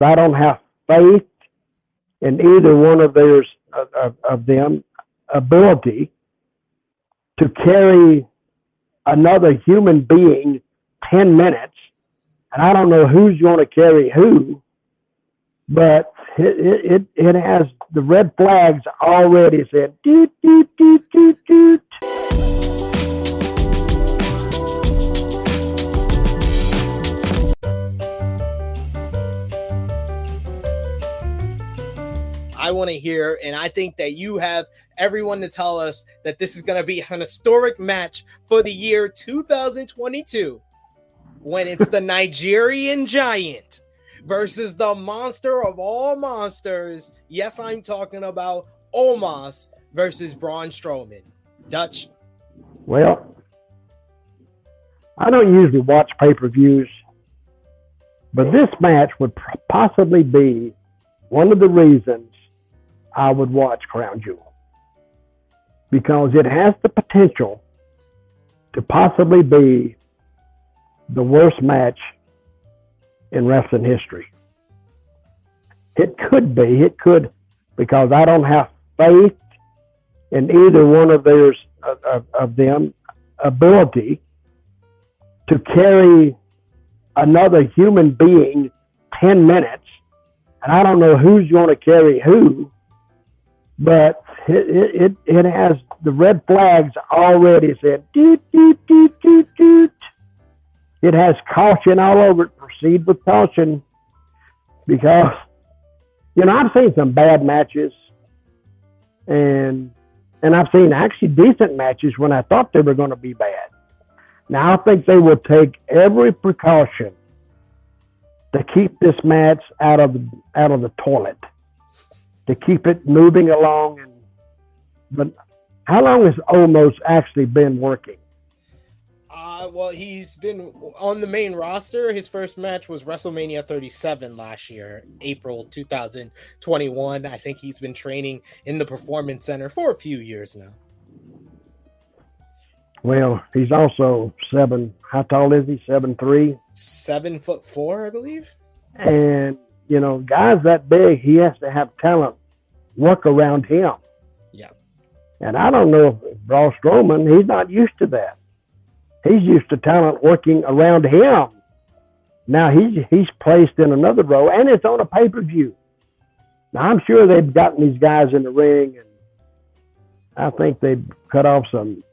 I 0.00 0.14
don't 0.14 0.34
have 0.34 0.60
faith 0.86 1.26
in 2.20 2.40
either 2.40 2.76
one 2.76 3.00
of 3.00 3.14
theirs 3.14 3.46
of, 3.72 4.16
of, 4.28 4.46
them 4.46 4.84
ability 5.28 6.10
to 7.38 7.48
carry 7.48 8.26
another 9.04 9.52
human 9.52 10.00
being 10.00 10.60
10 11.10 11.36
minutes. 11.36 11.74
And 12.52 12.62
I 12.62 12.72
don't 12.72 12.88
know 12.88 13.06
who's 13.06 13.40
going 13.40 13.58
to 13.58 13.66
carry 13.66 14.10
who, 14.10 14.62
but 15.68 16.12
it, 16.38 16.92
it, 16.92 17.06
it 17.14 17.34
has 17.34 17.66
the 17.92 18.02
red 18.02 18.32
flags 18.36 18.82
already 19.02 19.64
said, 19.70 19.94
doot, 20.02 20.32
doot, 20.42 20.76
doot, 20.76 21.10
doot, 21.10 21.38
doot. 21.46 21.82
I 33.06 33.08
want 33.08 33.14
to 33.14 33.22
hear, 33.22 33.38
and 33.44 33.56
I 33.56 33.68
think 33.68 33.96
that 33.96 34.12
you 34.14 34.38
have 34.38 34.66
everyone 34.98 35.40
to 35.42 35.48
tell 35.48 35.78
us 35.78 36.04
that 36.24 36.38
this 36.38 36.56
is 36.56 36.62
going 36.62 36.80
to 36.80 36.86
be 36.86 37.00
an 37.00 37.20
historic 37.20 37.78
match 37.78 38.24
for 38.48 38.62
the 38.62 38.72
year 38.72 39.08
2022 39.08 40.60
when 41.40 41.68
it's 41.68 41.88
the 41.88 42.00
Nigerian 42.16 43.06
Giant 43.06 43.80
versus 44.24 44.74
the 44.74 44.94
monster 44.94 45.64
of 45.64 45.78
all 45.78 46.16
monsters. 46.16 47.12
Yes, 47.28 47.60
I'm 47.60 47.82
talking 47.82 48.24
about 48.24 48.66
Omos 48.94 49.70
versus 49.94 50.34
Braun 50.34 50.70
Strowman. 50.70 51.22
Dutch. 51.68 52.08
Well, 52.86 53.36
I 55.18 55.30
don't 55.30 55.54
usually 55.54 55.80
watch 55.80 56.10
pay 56.20 56.34
per 56.34 56.48
views, 56.48 56.88
but 58.34 58.50
this 58.50 58.68
match 58.80 59.10
would 59.20 59.32
possibly 59.70 60.22
be 60.22 60.74
one 61.28 61.52
of 61.52 61.58
the 61.58 61.68
reasons 61.68 62.30
I 63.16 63.30
would 63.30 63.50
watch 63.50 63.82
Crown 63.90 64.20
Jewel 64.20 64.52
because 65.90 66.30
it 66.34 66.44
has 66.44 66.74
the 66.82 66.90
potential 66.90 67.62
to 68.74 68.82
possibly 68.82 69.42
be 69.42 69.96
the 71.08 71.22
worst 71.22 71.62
match 71.62 71.98
in 73.32 73.46
wrestling 73.46 73.84
history. 73.84 74.26
It 75.96 76.16
could 76.28 76.54
be, 76.54 76.82
it 76.82 76.98
could, 76.98 77.32
because 77.76 78.12
I 78.12 78.26
don't 78.26 78.44
have 78.44 78.68
faith 78.98 79.36
in 80.30 80.50
either 80.50 80.84
one 80.84 81.10
of 81.10 81.24
theirs 81.24 81.56
of, 81.82 82.26
of 82.38 82.56
them 82.56 82.92
ability 83.38 84.20
to 85.48 85.58
carry 85.58 86.36
another 87.14 87.62
human 87.62 88.10
being 88.10 88.70
10 89.20 89.46
minutes. 89.46 89.84
And 90.62 90.72
I 90.72 90.82
don't 90.82 90.98
know 90.98 91.16
who's 91.16 91.50
going 91.50 91.68
to 91.68 91.76
carry 91.76 92.20
who 92.20 92.70
but 93.78 94.22
it, 94.48 95.02
it, 95.02 95.16
it 95.26 95.44
has 95.44 95.76
the 96.02 96.10
red 96.10 96.42
flags 96.46 96.92
already 97.10 97.74
said 97.80 98.04
doot, 98.12 98.40
doot, 98.52 98.86
doot, 98.86 99.20
doot, 99.20 99.48
doot. 99.56 99.92
It 101.02 101.14
has 101.14 101.36
caution 101.52 101.98
all 101.98 102.18
over 102.18 102.44
it. 102.44 102.56
Proceed 102.56 103.06
with 103.06 103.24
caution 103.24 103.82
because, 104.86 105.32
you 106.34 106.44
know, 106.44 106.56
I've 106.56 106.72
seen 106.72 106.94
some 106.94 107.12
bad 107.12 107.44
matches 107.44 107.92
and 109.26 109.92
and 110.42 110.54
I've 110.54 110.68
seen 110.72 110.92
actually 110.92 111.28
decent 111.28 111.76
matches 111.76 112.16
when 112.18 112.32
I 112.32 112.42
thought 112.42 112.72
they 112.72 112.80
were 112.80 112.94
going 112.94 113.10
to 113.10 113.16
be 113.16 113.32
bad. 113.32 113.70
Now 114.48 114.74
I 114.74 114.76
think 114.82 115.06
they 115.06 115.18
will 115.18 115.38
take 115.38 115.76
every 115.88 116.32
precaution 116.32 117.12
to 118.54 118.64
keep 118.74 118.98
this 119.00 119.16
match 119.24 119.62
out 119.80 120.00
of 120.00 120.16
out 120.54 120.70
of 120.70 120.80
the 120.82 120.92
toilet 121.04 121.38
to 122.46 122.54
keep 122.54 122.86
it 122.86 123.06
moving 123.06 123.50
along. 123.50 124.00
And 124.00 124.12
but 125.10 125.28
how 125.84 126.02
long 126.02 126.26
has 126.26 126.34
Omos 126.48 126.94
actually 127.06 127.46
been 127.46 127.78
working? 127.78 128.16
Uh, 129.30 129.68
well, 129.72 129.90
he's 129.90 130.34
been 130.36 130.72
on 130.98 131.20
the 131.20 131.26
main 131.26 131.54
roster. 131.54 132.12
His 132.12 132.26
first 132.26 132.56
match 132.56 132.88
was 132.88 133.04
WrestleMania 133.04 133.66
37 133.66 134.36
last 134.36 134.70
year, 134.70 135.04
April 135.20 135.64
2021. 135.64 137.26
I 137.26 137.36
think 137.36 137.58
he's 137.58 137.78
been 137.78 137.92
training 137.92 138.40
in 138.64 138.78
the 138.78 138.86
Performance 138.86 139.44
Center 139.44 139.68
for 139.68 139.90
a 139.90 139.94
few 139.94 140.18
years 140.18 140.56
now. 140.56 140.72
Well, 143.02 143.42
he's 143.54 143.70
also 143.70 144.34
seven. 144.52 144.92
How 145.08 145.22
tall 145.22 145.52
is 145.52 145.66
he? 145.66 145.80
Seven 145.86 146.16
three. 146.16 146.58
Seven 146.72 147.38
foot 147.38 147.64
four, 147.64 148.06
I 148.06 148.10
believe. 148.10 148.52
And 148.96 149.58
you 149.88 150.00
know, 150.00 150.18
guys 150.18 150.58
that 150.64 150.88
big, 150.88 151.20
he 151.20 151.36
has 151.36 151.52
to 151.60 151.70
have 151.70 151.96
talent 151.98 152.36
work 152.96 153.26
around 153.26 153.66
him. 153.66 153.92
Yeah. 154.52 154.70
And 155.40 155.56
I 155.56 155.70
don't 155.70 155.90
know 155.90 156.20
if 156.24 156.38
Braun 156.40 156.72
Strowman, 156.82 157.36
he's 157.36 157.46
not 157.46 157.70
used 157.70 157.96
to 157.98 158.06
that. 158.08 158.38
He's 159.24 159.42
used 159.42 159.68
to 159.70 159.76
talent 159.76 160.22
working 160.22 160.64
around 160.64 161.04
him. 161.04 161.48
Now 162.48 162.70
he's 162.70 163.04
he's 163.10 163.26
placed 163.40 163.76
in 163.78 163.92
another 163.92 164.22
row, 164.22 164.48
and 164.48 164.68
it's 164.68 164.84
on 164.84 165.00
a 165.00 165.04
pay 165.04 165.28
per 165.28 165.42
view. 165.42 165.74
Now 166.72 166.82
I'm 166.82 167.00
sure 167.04 167.26
they've 167.26 167.52
gotten 167.52 167.90
these 167.90 167.98
guys 167.98 168.28
in 168.32 168.44
the 168.44 168.50
ring, 168.50 168.96
and 168.98 169.08
I 170.36 170.50
think 170.50 170.78
they've 170.78 171.04
cut 171.30 171.44
off 171.44 171.64
some 171.72 172.04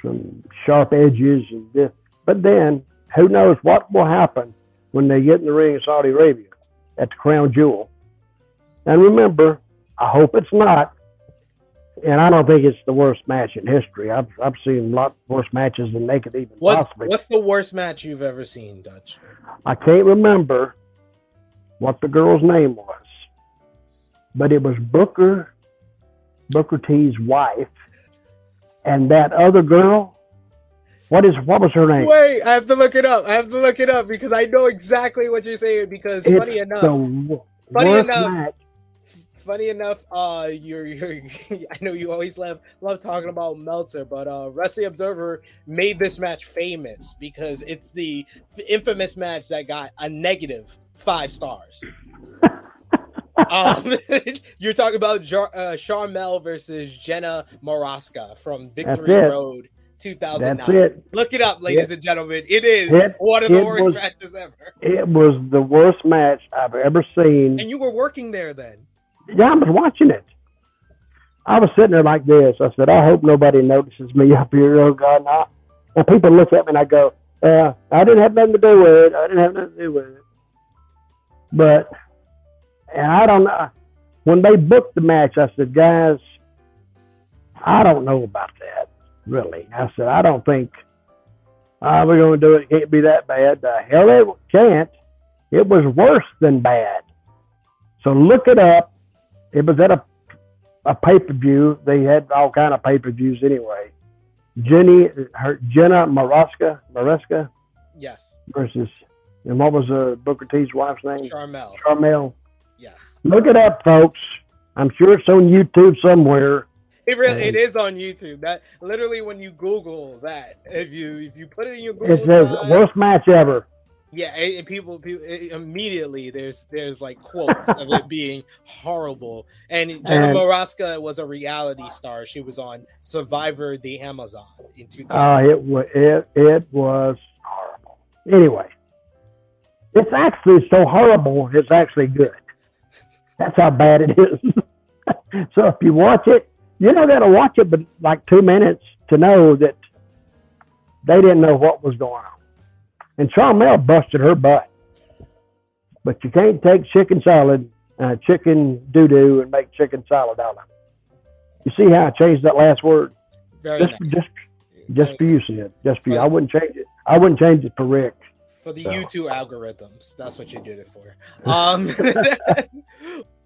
some 0.00 0.44
sharp 0.64 0.92
edges 0.92 1.42
and 1.50 1.66
this. 1.72 1.90
But 2.24 2.42
then 2.42 2.84
who 3.16 3.28
knows 3.28 3.56
what 3.62 3.92
will 3.92 4.06
happen 4.06 4.54
when 4.92 5.08
they 5.08 5.22
get 5.22 5.40
in 5.40 5.46
the 5.46 5.52
ring 5.52 5.74
in 5.74 5.80
Saudi 5.84 6.10
Arabia 6.10 6.48
at 6.98 7.10
the 7.10 7.16
Crown 7.16 7.52
Jewel. 7.52 7.90
And 8.86 9.02
remember, 9.02 9.60
I 9.98 10.10
hope 10.10 10.34
it's 10.34 10.52
not. 10.52 10.92
And 12.06 12.20
I 12.20 12.30
don't 12.30 12.46
think 12.46 12.64
it's 12.64 12.78
the 12.86 12.92
worst 12.92 13.26
match 13.26 13.56
in 13.56 13.66
history. 13.66 14.10
I've 14.10 14.28
I've 14.42 14.54
seen 14.64 14.92
a 14.92 14.96
lot 14.96 15.16
worse 15.26 15.48
matches 15.52 15.92
than 15.92 16.06
they 16.06 16.20
could 16.20 16.34
even 16.34 16.56
what's, 16.58 16.84
possibly. 16.84 17.08
What's 17.08 17.26
the 17.26 17.40
worst 17.40 17.74
match 17.74 18.04
you've 18.04 18.22
ever 18.22 18.44
seen, 18.44 18.82
Dutch? 18.82 19.18
I 19.66 19.74
can't 19.74 20.04
remember 20.04 20.76
what 21.80 22.00
the 22.00 22.08
girl's 22.08 22.42
name 22.42 22.76
was, 22.76 23.02
but 24.34 24.52
it 24.52 24.62
was 24.62 24.76
Booker, 24.78 25.52
Booker 26.50 26.78
T's 26.78 27.18
wife, 27.18 27.68
and 28.84 29.10
that 29.10 29.32
other 29.32 29.62
girl. 29.62 30.17
What 31.08 31.24
is 31.24 31.34
what 31.44 31.60
was 31.60 31.72
her 31.72 31.86
name? 31.86 32.06
Wait, 32.06 32.42
I 32.42 32.52
have 32.52 32.66
to 32.66 32.74
look 32.74 32.94
it 32.94 33.06
up. 33.06 33.24
I 33.24 33.32
have 33.32 33.48
to 33.48 33.58
look 33.58 33.80
it 33.80 33.88
up 33.88 34.06
because 34.08 34.32
I 34.32 34.44
know 34.44 34.66
exactly 34.66 35.28
what 35.30 35.44
you're 35.44 35.56
saying. 35.56 35.88
Because 35.88 36.26
it's 36.26 36.38
funny 36.38 36.58
enough, 36.58 36.82
the 36.82 37.40
funny 37.72 37.92
enough, 37.92 38.30
match. 38.30 38.54
funny 39.32 39.68
enough, 39.70 40.04
uh, 40.12 40.50
you're, 40.52 40.86
you're 40.86 41.22
I 41.50 41.78
know 41.80 41.92
you 41.92 42.12
always 42.12 42.36
love 42.36 42.60
love 42.82 43.00
talking 43.00 43.30
about 43.30 43.58
Meltzer, 43.58 44.04
but 44.04 44.28
uh, 44.28 44.50
Wrestling 44.50 44.86
Observer 44.86 45.42
made 45.66 45.98
this 45.98 46.18
match 46.18 46.44
famous 46.44 47.14
because 47.18 47.62
it's 47.66 47.90
the 47.92 48.26
infamous 48.68 49.16
match 49.16 49.48
that 49.48 49.66
got 49.66 49.92
a 49.98 50.10
negative 50.10 50.76
five 50.94 51.32
stars. 51.32 51.82
um, 53.50 53.96
you're 54.58 54.74
talking 54.74 54.96
about 54.96 55.22
Jar- 55.22 55.50
uh, 55.54 55.72
Sharmell 55.72 56.44
versus 56.44 56.96
Jenna 56.98 57.46
Morasca 57.64 58.36
from 58.38 58.68
Victory. 58.70 59.14
Road 59.14 59.70
2009. 59.98 60.56
That's 60.56 60.92
it. 60.96 61.04
Look 61.12 61.32
it 61.32 61.40
up, 61.40 61.62
ladies 61.62 61.90
It- 61.90 61.94
and 61.94 62.02
gentlemen. 62.02 62.44
It 62.48 62.64
is 62.64 62.90
it- 62.92 63.16
one 63.18 63.44
of 63.44 63.50
the 63.50 63.64
worst 63.64 63.84
was- 63.84 63.94
matches 63.94 64.34
ever. 64.34 64.52
It 64.80 65.06
was 65.08 65.40
the 65.50 65.60
worst 65.60 66.04
match 66.04 66.40
I've 66.52 66.74
ever 66.74 67.04
seen. 67.14 67.58
And 67.60 67.68
you 67.68 67.78
were 67.78 67.90
working 67.92 68.30
there 68.30 68.54
then. 68.54 68.78
Yeah, 69.28 69.52
I 69.52 69.54
was 69.54 69.68
watching 69.68 70.10
it. 70.10 70.24
I 71.46 71.58
was 71.58 71.70
sitting 71.76 71.92
there 71.92 72.02
like 72.02 72.26
this. 72.26 72.56
I 72.60 72.70
said, 72.76 72.88
I 72.88 73.04
hope 73.04 73.22
nobody 73.22 73.62
notices 73.62 74.14
me 74.14 74.34
up 74.34 74.52
here. 74.52 74.80
Oh 74.80 74.92
God, 74.92 75.16
and, 75.16 75.28
I, 75.28 75.44
and 75.96 76.06
people 76.06 76.30
look 76.30 76.52
at 76.52 76.66
me 76.66 76.70
and 76.70 76.78
I 76.78 76.84
go, 76.84 77.12
uh, 77.42 77.72
I 77.90 78.04
didn't 78.04 78.22
have 78.22 78.34
nothing 78.34 78.52
to 78.52 78.58
do 78.58 78.80
with 78.80 78.92
it. 79.06 79.14
I 79.14 79.26
didn't 79.28 79.42
have 79.42 79.54
nothing 79.54 79.76
to 79.76 79.82
do 79.82 79.92
with 79.92 80.06
it. 80.06 80.22
But, 81.52 81.90
and 82.94 83.10
I 83.10 83.26
don't 83.26 83.44
know. 83.44 83.70
When 84.24 84.42
they 84.42 84.56
booked 84.56 84.94
the 84.94 85.00
match, 85.00 85.38
I 85.38 85.50
said, 85.56 85.74
guys, 85.74 86.18
I 87.64 87.82
don't 87.82 88.04
know 88.04 88.22
about 88.22 88.50
that, 88.60 88.77
really. 89.28 89.68
I 89.74 89.90
said, 89.96 90.06
I 90.08 90.22
don't 90.22 90.44
think 90.44 90.70
uh, 91.82 92.04
we're 92.06 92.18
going 92.18 92.40
to 92.40 92.46
do 92.46 92.54
it. 92.54 92.62
It 92.62 92.68
can't 92.70 92.90
be 92.90 93.00
that 93.02 93.26
bad. 93.26 93.60
The 93.60 93.76
hell 93.88 94.08
it 94.10 94.26
can't. 94.50 94.90
It 95.50 95.66
was 95.66 95.84
worse 95.94 96.24
than 96.40 96.60
bad. 96.60 97.02
So 98.02 98.12
look 98.12 98.46
it 98.48 98.58
up. 98.58 98.92
It 99.52 99.64
was 99.64 99.78
at 99.80 99.90
a 99.90 100.02
a 100.84 100.94
pay 100.94 101.18
per 101.18 101.34
view. 101.34 101.78
They 101.84 102.02
had 102.02 102.30
all 102.32 102.50
kind 102.50 102.72
of 102.72 102.82
pay 102.82 102.98
per 102.98 103.10
views 103.10 103.40
anyway. 103.42 103.90
Jenny, 104.62 105.08
her 105.34 105.60
Jenna 105.68 106.06
Morasca, 106.06 106.80
Morasca 106.94 107.48
Yes. 107.98 108.36
versus, 108.54 108.88
and 109.44 109.58
what 109.58 109.72
was 109.72 109.90
uh, 109.90 110.14
Booker 110.24 110.44
T's 110.46 110.72
wife's 110.72 111.04
name? 111.04 111.18
Sharmell. 111.28 111.74
Carmel. 111.84 112.34
Yes. 112.78 113.18
Look 113.24 113.46
it 113.46 113.56
up, 113.56 113.82
folks. 113.84 114.18
I'm 114.76 114.90
sure 114.96 115.18
it's 115.18 115.28
on 115.28 115.48
YouTube 115.48 115.96
somewhere. 116.00 116.67
It 117.08 117.16
really 117.16 117.42
it 117.42 117.56
is 117.56 117.74
on 117.74 117.94
YouTube. 117.94 118.40
That 118.42 118.62
literally 118.82 119.22
when 119.22 119.40
you 119.40 119.50
Google 119.50 120.18
that, 120.18 120.60
if 120.66 120.92
you 120.92 121.16
if 121.16 121.38
you 121.38 121.46
put 121.46 121.66
it 121.66 121.78
in 121.78 121.82
your 121.82 121.94
Google 121.94 122.14
It 122.14 122.26
says 122.26 122.50
Drive, 122.50 122.70
worst 122.70 122.96
match 122.96 123.26
ever. 123.28 123.66
Yeah, 124.12 124.34
and 124.36 124.66
people, 124.66 124.98
people 124.98 125.24
immediately 125.24 126.28
there's 126.28 126.66
there's 126.70 127.00
like 127.00 127.18
quotes 127.22 127.66
of 127.66 127.90
it 127.90 128.08
being 128.10 128.44
horrible. 128.64 129.46
And 129.70 130.06
Jenna 130.06 130.34
Morasca 130.34 131.00
was 131.00 131.18
a 131.18 131.24
reality 131.24 131.88
star. 131.88 132.26
She 132.26 132.42
was 132.42 132.58
on 132.58 132.86
Survivor 133.00 133.78
the 133.78 134.00
Amazon 134.00 134.46
in 134.76 134.86
2000. 134.86 135.10
Uh, 135.10 135.50
it 135.50 135.62
was 135.62 135.86
it 135.94 136.28
it 136.34 136.68
was 136.70 137.16
horrible. 137.42 137.98
Anyway, 138.30 138.68
it's 139.94 140.12
actually 140.12 140.68
so 140.68 140.84
horrible. 140.84 141.48
It's 141.54 141.70
actually 141.70 142.08
good. 142.08 142.32
That's 143.38 143.56
how 143.56 143.70
bad 143.70 144.02
it 144.02 144.18
is. 144.18 144.52
so 145.54 145.68
if 145.68 145.76
you 145.80 145.94
watch 145.94 146.26
it, 146.26 146.50
you 146.78 146.92
got 146.92 147.18
to 147.18 147.28
watch 147.28 147.58
it, 147.58 147.70
but 147.70 147.80
like 148.00 148.24
two 148.26 148.42
minutes 148.42 148.82
to 149.10 149.18
know 149.18 149.56
that 149.56 149.76
they 151.06 151.20
didn't 151.20 151.40
know 151.40 151.56
what 151.56 151.82
was 151.82 151.96
going 151.96 152.24
on. 152.24 152.38
And 153.18 153.32
Sharmell 153.32 153.84
busted 153.84 154.20
her 154.20 154.34
butt. 154.34 154.70
But 156.04 156.22
you 156.22 156.30
can't 156.30 156.62
take 156.62 156.84
chicken 156.92 157.20
salad, 157.22 157.70
uh, 157.98 158.16
chicken 158.26 158.86
doo 158.92 159.08
doo, 159.08 159.40
and 159.40 159.50
make 159.50 159.72
chicken 159.72 160.04
salad 160.08 160.38
out 160.38 160.56
of 160.56 160.64
it. 160.64 161.18
You 161.64 161.72
see 161.76 161.92
how 161.92 162.06
I 162.06 162.10
changed 162.10 162.44
that 162.44 162.56
last 162.56 162.82
word? 162.82 163.12
Very 163.62 163.80
just, 163.86 164.00
nice. 164.00 164.10
just, 164.12 164.28
just 164.92 165.18
for 165.18 165.24
you, 165.24 165.40
Sid. 165.46 165.72
Just 165.84 166.02
for 166.02 166.10
you. 166.10 166.18
I 166.18 166.26
wouldn't 166.26 166.52
change 166.52 166.76
it. 166.76 166.86
I 167.06 167.18
wouldn't 167.18 167.40
change 167.40 167.64
it 167.64 167.72
for 167.76 167.84
Rick. 167.84 168.14
For 168.62 168.72
the 168.72 168.84
so. 168.84 168.90
YouTube 168.90 169.30
algorithms. 169.30 170.16
That's 170.16 170.38
what 170.38 170.52
you 170.52 170.60
did 170.60 170.78
it 170.78 170.88
for. 170.88 171.16
Um, 171.44 171.88